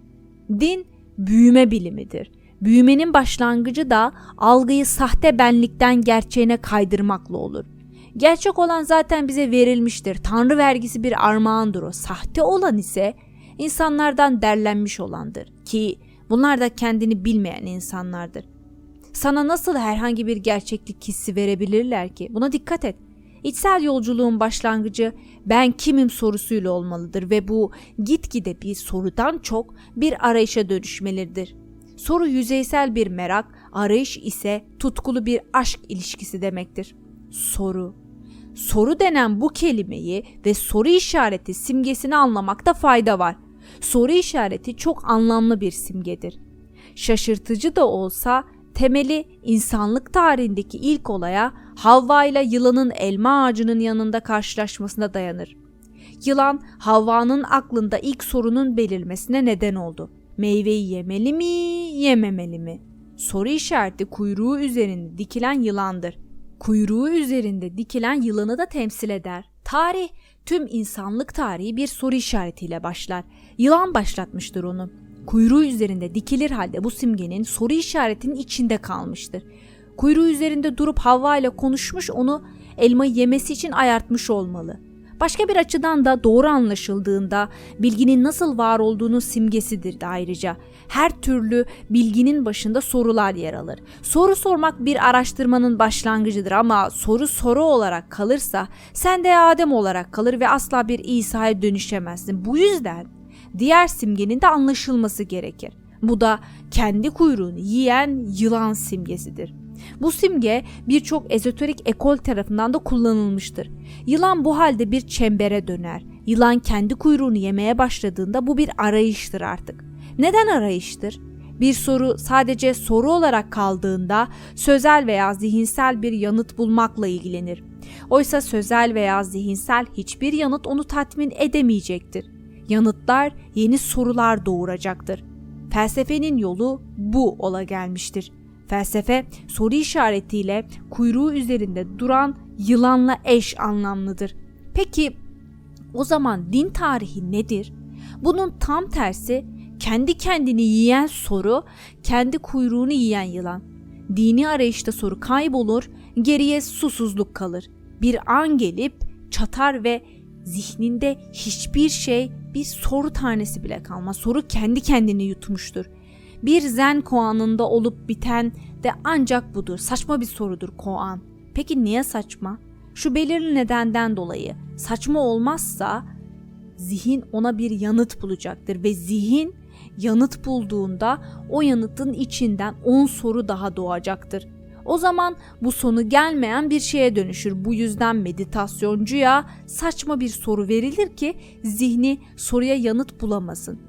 Din 0.49 0.85
büyüme 1.17 1.71
bilimidir. 1.71 2.31
Büyümenin 2.61 3.13
başlangıcı 3.13 3.89
da 3.89 4.11
algıyı 4.37 4.85
sahte 4.85 5.39
benlikten 5.39 6.01
gerçeğine 6.01 6.57
kaydırmakla 6.57 7.37
olur. 7.37 7.65
Gerçek 8.17 8.59
olan 8.59 8.83
zaten 8.83 9.27
bize 9.27 9.51
verilmiştir. 9.51 10.15
Tanrı 10.15 10.57
vergisi 10.57 11.03
bir 11.03 11.27
armağandır 11.29 11.83
o. 11.83 11.91
Sahte 11.91 12.43
olan 12.43 12.77
ise 12.77 13.13
insanlardan 13.57 14.41
derlenmiş 14.41 14.99
olandır 14.99 15.47
ki 15.65 15.99
bunlar 16.29 16.59
da 16.59 16.69
kendini 16.69 17.25
bilmeyen 17.25 17.65
insanlardır. 17.65 18.45
Sana 19.13 19.47
nasıl 19.47 19.75
herhangi 19.75 20.27
bir 20.27 20.37
gerçeklik 20.37 21.07
hissi 21.07 21.35
verebilirler 21.35 22.15
ki? 22.15 22.27
Buna 22.31 22.51
dikkat 22.51 22.85
et. 22.85 22.95
İçsel 23.43 23.83
yolculuğun 23.83 24.39
başlangıcı 24.39 25.13
ben 25.45 25.71
kimim 25.71 26.09
sorusuyla 26.09 26.71
olmalıdır 26.71 27.29
ve 27.29 27.47
bu 27.47 27.71
gitgide 28.03 28.61
bir 28.61 28.75
sorudan 28.75 29.39
çok 29.39 29.73
bir 29.95 30.29
arayışa 30.29 30.69
dönüşmelidir. 30.69 31.55
Soru 31.97 32.27
yüzeysel 32.27 32.95
bir 32.95 33.07
merak, 33.07 33.45
arayış 33.71 34.17
ise 34.17 34.65
tutkulu 34.79 35.25
bir 35.25 35.41
aşk 35.53 35.79
ilişkisi 35.89 36.41
demektir. 36.41 36.95
Soru 37.31 38.07
Soru 38.55 38.99
denen 38.99 39.41
bu 39.41 39.47
kelimeyi 39.47 40.23
ve 40.45 40.53
soru 40.53 40.89
işareti 40.89 41.53
simgesini 41.53 42.15
anlamakta 42.15 42.73
fayda 42.73 43.19
var. 43.19 43.35
Soru 43.81 44.11
işareti 44.11 44.75
çok 44.75 45.09
anlamlı 45.09 45.61
bir 45.61 45.71
simgedir. 45.71 46.39
Şaşırtıcı 46.95 47.75
da 47.75 47.87
olsa 47.87 48.43
temeli 48.73 49.25
insanlık 49.43 50.13
tarihindeki 50.13 50.77
ilk 50.77 51.09
olaya 51.09 51.53
Havva 51.77 52.25
ile 52.25 52.43
yılanın 52.43 52.91
elma 52.95 53.43
ağacının 53.43 53.79
yanında 53.79 54.19
karşılaşmasına 54.19 55.13
dayanır. 55.13 55.57
Yılan 56.25 56.61
Havva'nın 56.79 57.43
aklında 57.43 57.97
ilk 57.97 58.23
sorunun 58.23 58.77
belirmesine 58.77 59.45
neden 59.45 59.75
oldu. 59.75 60.11
Meyveyi 60.37 60.89
yemeli 60.89 61.33
mi, 61.33 61.45
yememeli 61.93 62.59
mi? 62.59 62.81
Soru 63.17 63.49
işareti 63.49 64.05
kuyruğu 64.05 64.59
üzerinde 64.59 65.17
dikilen 65.17 65.61
yılandır. 65.61 66.17
Kuyruğu 66.59 67.09
üzerinde 67.09 67.77
dikilen 67.77 68.21
yılanı 68.21 68.57
da 68.57 68.65
temsil 68.65 69.09
eder. 69.09 69.45
Tarih, 69.63 70.09
tüm 70.45 70.67
insanlık 70.69 71.33
tarihi 71.33 71.77
bir 71.77 71.87
soru 71.87 72.15
işaretiyle 72.15 72.83
başlar. 72.83 73.23
Yılan 73.57 73.93
başlatmıştır 73.93 74.63
onu. 74.63 74.89
Kuyruğu 75.25 75.63
üzerinde 75.63 76.15
dikilir 76.15 76.51
halde 76.51 76.83
bu 76.83 76.91
simgenin 76.91 77.43
soru 77.43 77.73
işaretinin 77.73 78.35
içinde 78.35 78.77
kalmıştır. 78.77 79.43
Kuyruğu 79.97 80.27
üzerinde 80.27 80.77
durup 80.77 80.99
Havva 80.99 81.37
ile 81.37 81.49
konuşmuş 81.49 82.09
onu 82.11 82.41
elmayı 82.77 83.11
yemesi 83.11 83.53
için 83.53 83.71
ayartmış 83.71 84.29
olmalı. 84.29 84.79
Başka 85.19 85.47
bir 85.47 85.55
açıdan 85.55 86.05
da 86.05 86.23
doğru 86.23 86.47
anlaşıldığında 86.47 87.49
bilginin 87.79 88.23
nasıl 88.23 88.57
var 88.57 88.79
olduğunun 88.79 89.19
simgesidir 89.19 89.99
de 89.99 90.07
ayrıca. 90.07 90.57
Her 90.87 91.09
türlü 91.21 91.65
bilginin 91.89 92.45
başında 92.45 92.81
sorular 92.81 93.35
yer 93.35 93.53
alır. 93.53 93.79
Soru 94.01 94.35
sormak 94.35 94.85
bir 94.85 95.09
araştırmanın 95.09 95.79
başlangıcıdır 95.79 96.51
ama 96.51 96.89
soru 96.89 97.27
soru 97.27 97.63
olarak 97.63 98.11
kalırsa 98.11 98.67
sen 98.93 99.23
de 99.23 99.37
Adem 99.37 99.73
olarak 99.73 100.11
kalır 100.11 100.39
ve 100.39 100.49
asla 100.49 100.87
bir 100.87 100.99
İsa'ya 101.03 101.61
dönüşemezsin. 101.61 102.45
Bu 102.45 102.57
yüzden 102.57 103.07
diğer 103.57 103.87
simgenin 103.87 104.41
de 104.41 104.47
anlaşılması 104.47 105.23
gerekir. 105.23 105.73
Bu 106.01 106.21
da 106.21 106.39
kendi 106.71 107.09
kuyruğunu 107.09 107.59
yiyen 107.59 108.27
yılan 108.37 108.73
simgesidir. 108.73 109.53
Bu 110.01 110.11
simge 110.11 110.65
birçok 110.87 111.33
ezoterik 111.33 111.89
ekol 111.89 112.17
tarafından 112.17 112.73
da 112.73 112.77
kullanılmıştır. 112.77 113.69
Yılan 114.05 114.45
bu 114.45 114.57
halde 114.57 114.91
bir 114.91 115.01
çembere 115.01 115.67
döner. 115.67 116.05
Yılan 116.25 116.59
kendi 116.59 116.95
kuyruğunu 116.95 117.37
yemeye 117.37 117.77
başladığında 117.77 118.47
bu 118.47 118.57
bir 118.57 118.69
arayıştır 118.77 119.41
artık. 119.41 119.85
Neden 120.17 120.47
arayıştır? 120.47 121.19
Bir 121.59 121.73
soru 121.73 122.17
sadece 122.17 122.73
soru 122.73 123.11
olarak 123.11 123.51
kaldığında 123.51 124.27
sözel 124.55 125.07
veya 125.07 125.33
zihinsel 125.33 126.01
bir 126.01 126.11
yanıt 126.11 126.57
bulmakla 126.57 127.07
ilgilenir. 127.07 127.63
Oysa 128.09 128.41
sözel 128.41 128.93
veya 128.93 129.23
zihinsel 129.23 129.85
hiçbir 129.93 130.33
yanıt 130.33 130.67
onu 130.67 130.83
tatmin 130.83 131.33
edemeyecektir. 131.37 132.25
Yanıtlar 132.69 133.33
yeni 133.55 133.77
sorular 133.77 134.45
doğuracaktır. 134.45 135.23
Felsefenin 135.69 136.37
yolu 136.37 136.81
bu 136.97 137.35
ola 137.39 137.63
gelmiştir. 137.63 138.31
Felsefe 138.67 139.25
soru 139.47 139.75
işaretiyle 139.75 140.67
kuyruğu 140.89 141.33
üzerinde 141.33 141.99
duran 141.99 142.35
yılanla 142.57 143.17
eş 143.25 143.59
anlamlıdır. 143.59 144.35
Peki 144.73 145.17
o 145.93 146.03
zaman 146.03 146.53
din 146.53 146.69
tarihi 146.69 147.31
nedir? 147.31 147.73
Bunun 148.21 148.53
tam 148.59 148.89
tersi 148.89 149.45
kendi 149.79 150.17
kendini 150.17 150.61
yiyen 150.61 151.07
soru, 151.07 151.63
kendi 152.03 152.37
kuyruğunu 152.37 152.91
yiyen 152.91 153.23
yılan. 153.23 153.63
Dini 154.15 154.47
arayışta 154.47 154.91
soru 154.91 155.19
kaybolur, 155.19 155.89
geriye 156.21 156.61
susuzluk 156.61 157.35
kalır. 157.35 157.69
Bir 158.01 158.33
an 158.39 158.57
gelip 158.57 158.93
çatar 159.31 159.83
ve 159.83 160.03
zihninde 160.43 161.17
hiçbir 161.33 161.89
şey, 161.89 162.31
bir 162.53 162.63
soru 162.63 163.09
tanesi 163.09 163.63
bile 163.63 163.83
kalmaz. 163.83 164.17
Soru 164.17 164.47
kendi 164.47 164.81
kendini 164.81 165.23
yutmuştur. 165.23 165.85
Bir 166.43 166.61
zen 166.61 167.01
koanında 167.01 167.69
olup 167.69 168.09
biten 168.09 168.51
de 168.83 168.91
ancak 169.03 169.55
budur. 169.55 169.77
Saçma 169.77 170.21
bir 170.21 170.25
sorudur 170.25 170.69
koan. 170.77 171.19
Peki 171.53 171.83
niye 171.83 172.03
saçma? 172.03 172.57
Şu 172.93 173.15
belirli 173.15 173.55
nedenden 173.55 174.17
dolayı. 174.17 174.55
Saçma 174.77 175.19
olmazsa 175.19 176.05
zihin 176.77 177.23
ona 177.31 177.57
bir 177.57 177.71
yanıt 177.71 178.21
bulacaktır 178.21 178.83
ve 178.83 178.93
zihin 178.93 179.55
yanıt 179.97 180.45
bulduğunda 180.45 181.21
o 181.49 181.61
yanıtın 181.61 182.13
içinden 182.13 182.75
10 182.85 183.05
soru 183.05 183.47
daha 183.47 183.75
doğacaktır. 183.75 184.47
O 184.85 184.97
zaman 184.97 185.35
bu 185.61 185.71
sonu 185.71 186.09
gelmeyen 186.09 186.69
bir 186.69 186.79
şeye 186.79 187.15
dönüşür. 187.15 187.65
Bu 187.65 187.73
yüzden 187.73 188.15
meditasyoncuya 188.15 189.49
saçma 189.65 190.19
bir 190.19 190.29
soru 190.29 190.67
verilir 190.67 191.15
ki 191.15 191.37
zihni 191.63 192.19
soruya 192.35 192.75
yanıt 192.75 193.21
bulamasın. 193.21 193.86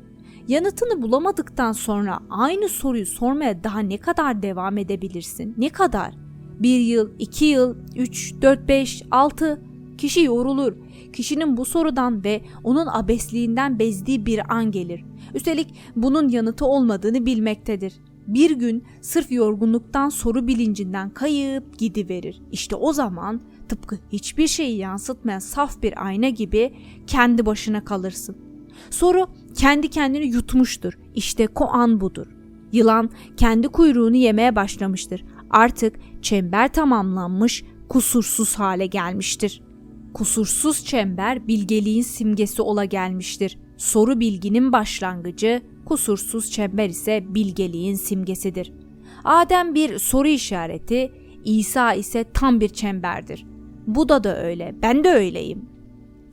Yanıtını 0.49 1.03
bulamadıktan 1.03 1.73
sonra 1.73 2.21
aynı 2.31 2.69
soruyu 2.69 3.07
sormaya 3.07 3.65
daha 3.65 3.81
ne 3.81 3.99
kadar 3.99 4.43
devam 4.43 4.79
edebilirsin? 4.79 5.55
Ne 5.59 5.69
kadar? 5.69 6.15
Bir 6.61 6.81
yıl, 6.81 7.11
iki 7.19 7.45
yıl, 7.45 7.77
üç, 7.97 8.35
dört, 8.43 8.69
beş, 8.69 9.03
altı. 9.11 9.63
Kişi 9.99 10.21
yorulur. 10.21 10.73
Kişinin 11.13 11.57
bu 11.57 11.65
sorudan 11.65 12.25
ve 12.25 12.41
onun 12.65 12.87
abesliğinden 12.87 13.79
bezdiği 13.79 14.27
bir 14.27 14.55
an 14.55 14.71
gelir. 14.71 15.05
Üstelik 15.35 15.75
bunun 15.97 16.29
yanıtı 16.29 16.67
olmadığını 16.67 17.27
bilmektedir. 17.27 17.95
Bir 18.27 18.51
gün 18.51 18.85
sırf 19.01 19.33
yorgunluktan 19.33 20.09
soru 20.09 20.47
bilincinden 20.47 21.11
kayıp 21.11 21.79
gidiverir. 21.79 22.43
İşte 22.53 22.77
o 22.77 22.93
zaman 22.93 23.41
tıpkı 23.69 23.99
hiçbir 24.13 24.47
şeyi 24.47 24.77
yansıtmayan 24.77 25.39
saf 25.39 25.83
bir 25.83 26.07
ayna 26.07 26.29
gibi 26.29 26.75
kendi 27.07 27.47
başına 27.47 27.85
kalırsın. 27.85 28.37
Soru 28.91 29.27
kendi 29.59 29.91
kendini 29.91 30.27
yutmuştur. 30.27 30.99
İşte 31.15 31.47
koan 31.47 32.01
budur. 32.01 32.27
Yılan 32.73 33.11
kendi 33.37 33.69
kuyruğunu 33.69 34.17
yemeye 34.17 34.57
başlamıştır. 34.57 35.25
Artık 35.51 35.97
çember 36.23 36.73
tamamlanmış, 36.73 37.65
kusursuz 37.89 38.55
hale 38.55 38.87
gelmiştir. 38.87 39.63
Kusursuz 40.15 40.85
çember 40.85 41.49
bilgeliğin 41.49 42.03
simgesi 42.03 42.63
ola 42.63 42.85
gelmiştir. 42.85 43.59
Soru 43.77 44.21
bilginin 44.21 44.73
başlangıcı, 44.73 45.63
kusursuz 45.85 46.51
çember 46.51 46.89
ise 46.89 47.25
bilgeliğin 47.29 47.95
simgesidir. 47.95 48.73
Adem 49.25 49.75
bir 49.75 49.99
soru 49.99 50.29
işareti, 50.29 51.13
İsa 51.45 51.95
ise 51.95 52.25
tam 52.35 52.61
bir 52.61 52.69
çemberdir. 52.69 53.47
Buda 53.87 54.25
da 54.25 54.43
öyle, 54.43 54.75
ben 54.83 55.05
de 55.05 55.09
öyleyim. 55.09 55.78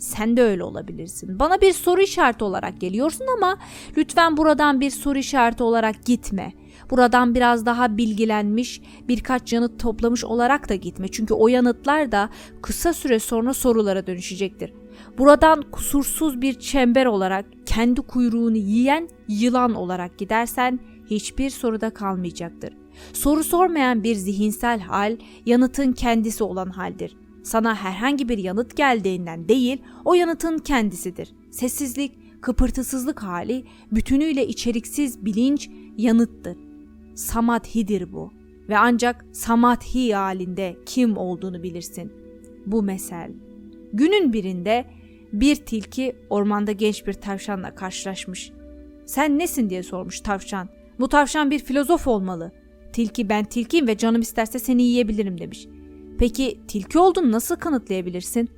Sen 0.06 0.38
de 0.38 0.44
öyle 0.44 0.64
olabilirsin. 0.64 1.40
Bana 1.40 1.62
bir 1.62 1.74
soru 1.74 2.02
işareti 2.02 2.44
olarak 2.44 2.82
geliyorsun 2.82 3.26
ama 3.38 3.58
lütfen 3.98 4.38
buradan 4.38 4.82
bir 4.82 4.90
soru 4.90 5.18
işareti 5.18 5.64
olarak 5.64 6.06
gitme. 6.06 6.54
Buradan 6.90 7.36
biraz 7.36 7.66
daha 7.66 7.98
bilgilenmiş, 7.98 8.82
birkaç 9.08 9.54
yanıt 9.54 9.80
toplamış 9.80 10.24
olarak 10.24 10.70
da 10.70 10.76
gitme. 10.76 11.08
Çünkü 11.08 11.34
o 11.34 11.48
yanıtlar 11.48 12.12
da 12.12 12.30
kısa 12.62 12.94
süre 12.94 13.20
sonra 13.20 13.54
sorulara 13.54 14.08
dönüşecektir. 14.08 14.74
Buradan 15.18 15.62
kusursuz 15.72 16.42
bir 16.42 16.60
çember 16.60 17.06
olarak 17.06 17.46
kendi 17.66 18.02
kuyruğunu 18.02 18.58
yiyen 18.58 19.10
yılan 19.28 19.76
olarak 19.76 20.18
gidersen 20.18 20.80
hiçbir 21.10 21.50
soruda 21.50 21.90
kalmayacaktır. 21.90 22.74
Soru 23.14 23.44
sormayan 23.44 24.04
bir 24.04 24.16
zihinsel 24.16 24.80
hal 24.80 25.18
yanıtın 25.46 25.92
kendisi 25.92 26.44
olan 26.44 26.70
haldir. 26.70 27.18
Sana 27.46 27.76
herhangi 27.76 28.30
bir 28.30 28.38
yanıt 28.38 28.78
geldiğinden 28.78 29.50
değil, 29.50 29.82
o 30.06 30.14
yanıtın 30.14 30.58
kendisidir. 30.58 31.34
Sessizlik, 31.52 32.42
kıpırtısızlık 32.42 33.24
hali, 33.24 33.66
bütünüyle 33.92 34.48
içeriksiz 34.48 35.26
bilinç 35.26 35.70
yanıttır. 35.98 36.58
Samadhi'dir 37.16 38.14
bu 38.14 38.32
ve 38.70 38.78
ancak 38.78 39.26
samadhi 39.32 40.16
halinde 40.16 40.78
kim 40.86 41.18
olduğunu 41.18 41.64
bilirsin. 41.64 42.14
Bu 42.66 42.84
mesel. 42.84 43.32
Günün 43.94 44.34
birinde 44.34 44.86
bir 45.34 45.56
tilki 45.56 46.16
ormanda 46.30 46.72
genç 46.72 47.08
bir 47.08 47.14
tavşanla 47.14 47.76
karşılaşmış. 47.76 48.52
Sen 49.06 49.40
nesin 49.40 49.70
diye 49.70 49.84
sormuş 49.84 50.22
tavşan. 50.22 50.70
Bu 51.00 51.10
tavşan 51.10 51.52
bir 51.52 51.60
filozof 51.60 52.08
olmalı. 52.08 52.52
Tilki 52.94 53.30
ben 53.30 53.46
tilkiyim 53.46 53.88
ve 53.88 53.98
canım 53.98 54.22
isterse 54.22 54.60
seni 54.60 54.84
yiyebilirim 54.84 55.40
demiş. 55.40 55.68
Peki 56.18 56.60
tilki 56.68 57.00
olduğunu 57.00 57.32
nasıl 57.32 57.56
kanıtlayabilirsin? 57.56 58.50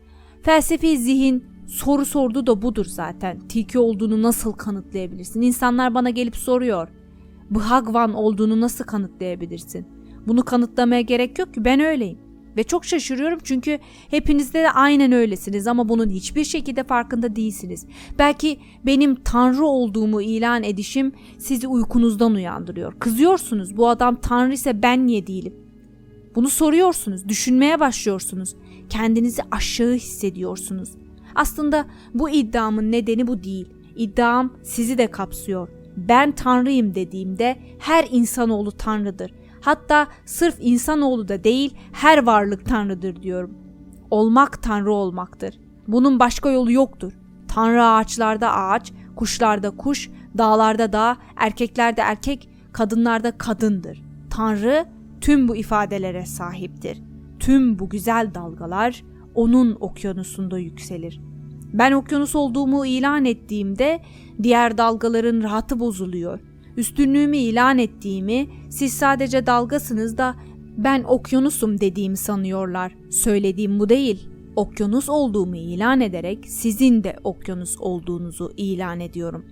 Felsefi 0.42 0.98
zihin 0.98 1.46
soru 1.68 2.06
sordu 2.06 2.48
da 2.48 2.62
budur 2.62 2.86
zaten. 2.86 3.40
Tilki 3.48 3.80
olduğunu 3.80 4.24
nasıl 4.24 4.52
kanıtlayabilirsin? 4.52 5.42
İnsanlar 5.42 5.94
bana 5.94 6.10
gelip 6.10 6.36
soruyor. 6.36 6.88
Bhagwan 7.50 8.14
olduğunu 8.14 8.62
nasıl 8.62 8.86
kanıtlayabilirsin? 8.86 9.88
Bunu 10.28 10.46
kanıtlamaya 10.46 11.02
gerek 11.02 11.40
yok 11.40 11.54
ki 11.54 11.66
ben 11.66 11.80
öyleyim. 11.80 12.20
Ve 12.58 12.64
çok 12.64 12.86
şaşırıyorum 12.86 13.40
çünkü 13.44 13.80
hepinizde 14.10 14.64
de 14.64 14.72
aynen 14.72 15.12
öylesiniz 15.12 15.68
ama 15.68 15.90
bunun 15.90 16.10
hiçbir 16.10 16.44
şekilde 16.44 16.84
farkında 16.84 17.36
değilsiniz. 17.36 17.86
Belki 18.20 18.60
benim 18.86 19.16
tanrı 19.16 19.66
olduğumu 19.66 20.22
ilan 20.22 20.64
edişim 20.64 21.12
sizi 21.38 21.68
uykunuzdan 21.68 22.34
uyandırıyor. 22.34 23.00
Kızıyorsunuz 23.00 23.78
bu 23.78 23.90
adam 23.90 24.16
tanrı 24.16 24.54
ise 24.54 24.82
ben 24.84 25.08
niye 25.08 25.28
değilim? 25.28 25.67
Bunu 26.36 26.50
soruyorsunuz, 26.50 27.30
düşünmeye 27.30 27.80
başlıyorsunuz. 27.80 28.56
Kendinizi 28.90 29.42
aşağı 29.52 29.94
hissediyorsunuz. 29.94 30.90
Aslında 31.36 31.86
bu 32.14 32.30
iddiamın 32.30 32.92
nedeni 32.92 33.28
bu 33.28 33.44
değil. 33.44 33.70
İddiam 33.96 34.54
sizi 34.64 34.98
de 34.98 35.12
kapsıyor. 35.12 35.70
Ben 35.98 36.32
tanrıyım 36.32 36.96
dediğimde 36.96 37.58
her 37.80 38.08
insanoğlu 38.12 38.72
tanrıdır. 38.72 39.34
Hatta 39.62 40.08
sırf 40.26 40.56
insanoğlu 40.60 41.28
da 41.28 41.44
değil 41.44 41.76
her 41.92 42.26
varlık 42.26 42.66
tanrıdır 42.66 43.24
diyorum. 43.24 43.58
Olmak 44.12 44.64
tanrı 44.64 44.94
olmaktır. 44.94 45.60
Bunun 45.88 46.20
başka 46.20 46.52
yolu 46.52 46.72
yoktur. 46.72 47.14
Tanrı 47.48 47.84
ağaçlarda 47.86 48.54
ağaç, 48.54 48.92
kuşlarda 49.16 49.70
kuş, 49.70 50.10
dağlarda 50.38 50.94
dağ, 50.94 51.18
erkeklerde 51.36 52.02
erkek, 52.02 52.50
kadınlarda 52.74 53.38
kadındır. 53.38 54.02
Tanrı 54.30 54.86
tüm 55.22 55.48
bu 55.48 55.56
ifadelere 55.56 56.26
sahiptir. 56.26 57.02
Tüm 57.40 57.80
bu 57.80 57.90
güzel 57.90 58.34
dalgalar 58.34 59.04
onun 59.36 59.78
okyanusunda 59.80 60.60
yükselir. 60.60 61.20
Ben 61.74 61.92
okyanus 61.92 62.36
olduğumu 62.36 62.86
ilan 62.86 63.26
ettiğimde 63.26 64.02
diğer 64.44 64.78
dalgaların 64.78 65.44
rahatı 65.44 65.80
bozuluyor. 65.80 66.40
Üstünlüğümü 66.78 67.38
ilan 67.38 67.78
ettiğimi, 67.78 68.48
siz 68.70 68.94
sadece 68.94 69.46
dalgasınız 69.46 70.18
da 70.18 70.36
ben 70.78 71.04
okyanusum 71.04 71.82
dediğimi 71.82 72.18
sanıyorlar. 72.18 72.96
Söylediğim 73.10 73.80
bu 73.80 73.90
değil. 73.90 74.30
Okyanus 74.56 75.10
olduğumu 75.10 75.56
ilan 75.56 76.02
ederek 76.02 76.48
sizin 76.48 77.04
de 77.04 77.16
okyanus 77.24 77.78
olduğunuzu 77.80 78.54
ilan 78.58 79.00
ediyorum. 79.00 79.46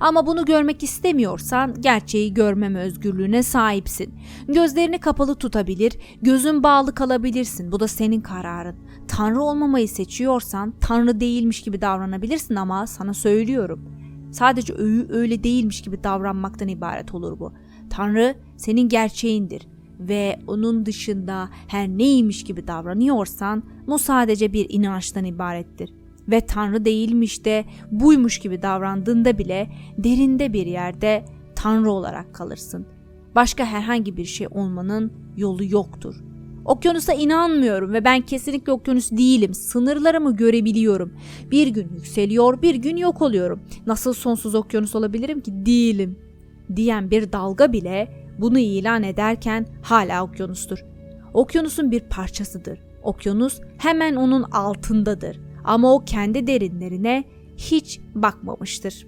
Ama 0.00 0.26
bunu 0.26 0.44
görmek 0.44 0.82
istemiyorsan 0.82 1.80
gerçeği 1.80 2.34
görmeme 2.34 2.80
özgürlüğüne 2.80 3.42
sahipsin. 3.42 4.14
Gözlerini 4.48 4.98
kapalı 4.98 5.34
tutabilir, 5.34 5.92
gözün 6.22 6.62
bağlı 6.62 6.94
kalabilirsin. 6.94 7.72
Bu 7.72 7.80
da 7.80 7.88
senin 7.88 8.20
kararın. 8.20 8.76
Tanrı 9.08 9.42
olmamayı 9.42 9.88
seçiyorsan 9.88 10.74
tanrı 10.80 11.20
değilmiş 11.20 11.62
gibi 11.62 11.80
davranabilirsin 11.80 12.54
ama 12.54 12.86
sana 12.86 13.14
söylüyorum. 13.14 13.88
Sadece 14.32 14.74
öyle, 14.74 15.12
öyle 15.12 15.44
değilmiş 15.44 15.82
gibi 15.82 16.04
davranmaktan 16.04 16.68
ibaret 16.68 17.14
olur 17.14 17.38
bu. 17.38 17.52
Tanrı 17.90 18.34
senin 18.56 18.88
gerçeğindir 18.88 19.66
ve 20.00 20.38
onun 20.46 20.86
dışında 20.86 21.48
her 21.68 21.88
neymiş 21.88 22.44
gibi 22.44 22.66
davranıyorsan 22.66 23.62
bu 23.86 23.98
sadece 23.98 24.52
bir 24.52 24.66
inançtan 24.68 25.24
ibarettir. 25.24 25.92
Ve 26.32 26.40
Tanrı 26.40 26.84
değilmiş 26.84 27.44
de 27.44 27.64
buymuş 27.90 28.38
gibi 28.38 28.62
davrandığında 28.62 29.38
bile 29.38 29.68
derinde 29.98 30.52
bir 30.52 30.66
yerde 30.66 31.24
Tanrı 31.54 31.90
olarak 31.90 32.34
kalırsın. 32.34 32.86
Başka 33.34 33.64
herhangi 33.64 34.16
bir 34.16 34.24
şey 34.24 34.46
olmanın 34.50 35.12
yolu 35.36 35.64
yoktur. 35.64 36.14
Okyanusa 36.64 37.12
inanmıyorum 37.12 37.92
ve 37.92 38.04
ben 38.04 38.20
kesinlikle 38.20 38.72
okyanus 38.72 39.10
değilim. 39.10 39.54
Sınırlarımı 39.54 40.36
görebiliyorum. 40.36 41.12
Bir 41.50 41.66
gün 41.66 41.88
yükseliyor, 41.94 42.62
bir 42.62 42.74
gün 42.74 42.96
yok 42.96 43.22
oluyorum. 43.22 43.60
Nasıl 43.86 44.12
sonsuz 44.12 44.54
okyanus 44.54 44.94
olabilirim 44.94 45.40
ki? 45.40 45.66
Değilim. 45.66 46.18
Diyen 46.76 47.10
bir 47.10 47.32
dalga 47.32 47.72
bile 47.72 48.08
bunu 48.38 48.58
ilan 48.58 49.02
ederken 49.02 49.66
hala 49.82 50.24
okyanustur. 50.24 50.84
Okyanusun 51.34 51.90
bir 51.90 52.00
parçasıdır. 52.00 52.78
Okyanus 53.02 53.60
hemen 53.78 54.16
onun 54.16 54.42
altındadır 54.42 55.40
ama 55.64 55.94
o 55.94 56.04
kendi 56.04 56.46
derinlerine 56.46 57.24
hiç 57.56 58.00
bakmamıştır. 58.14 59.06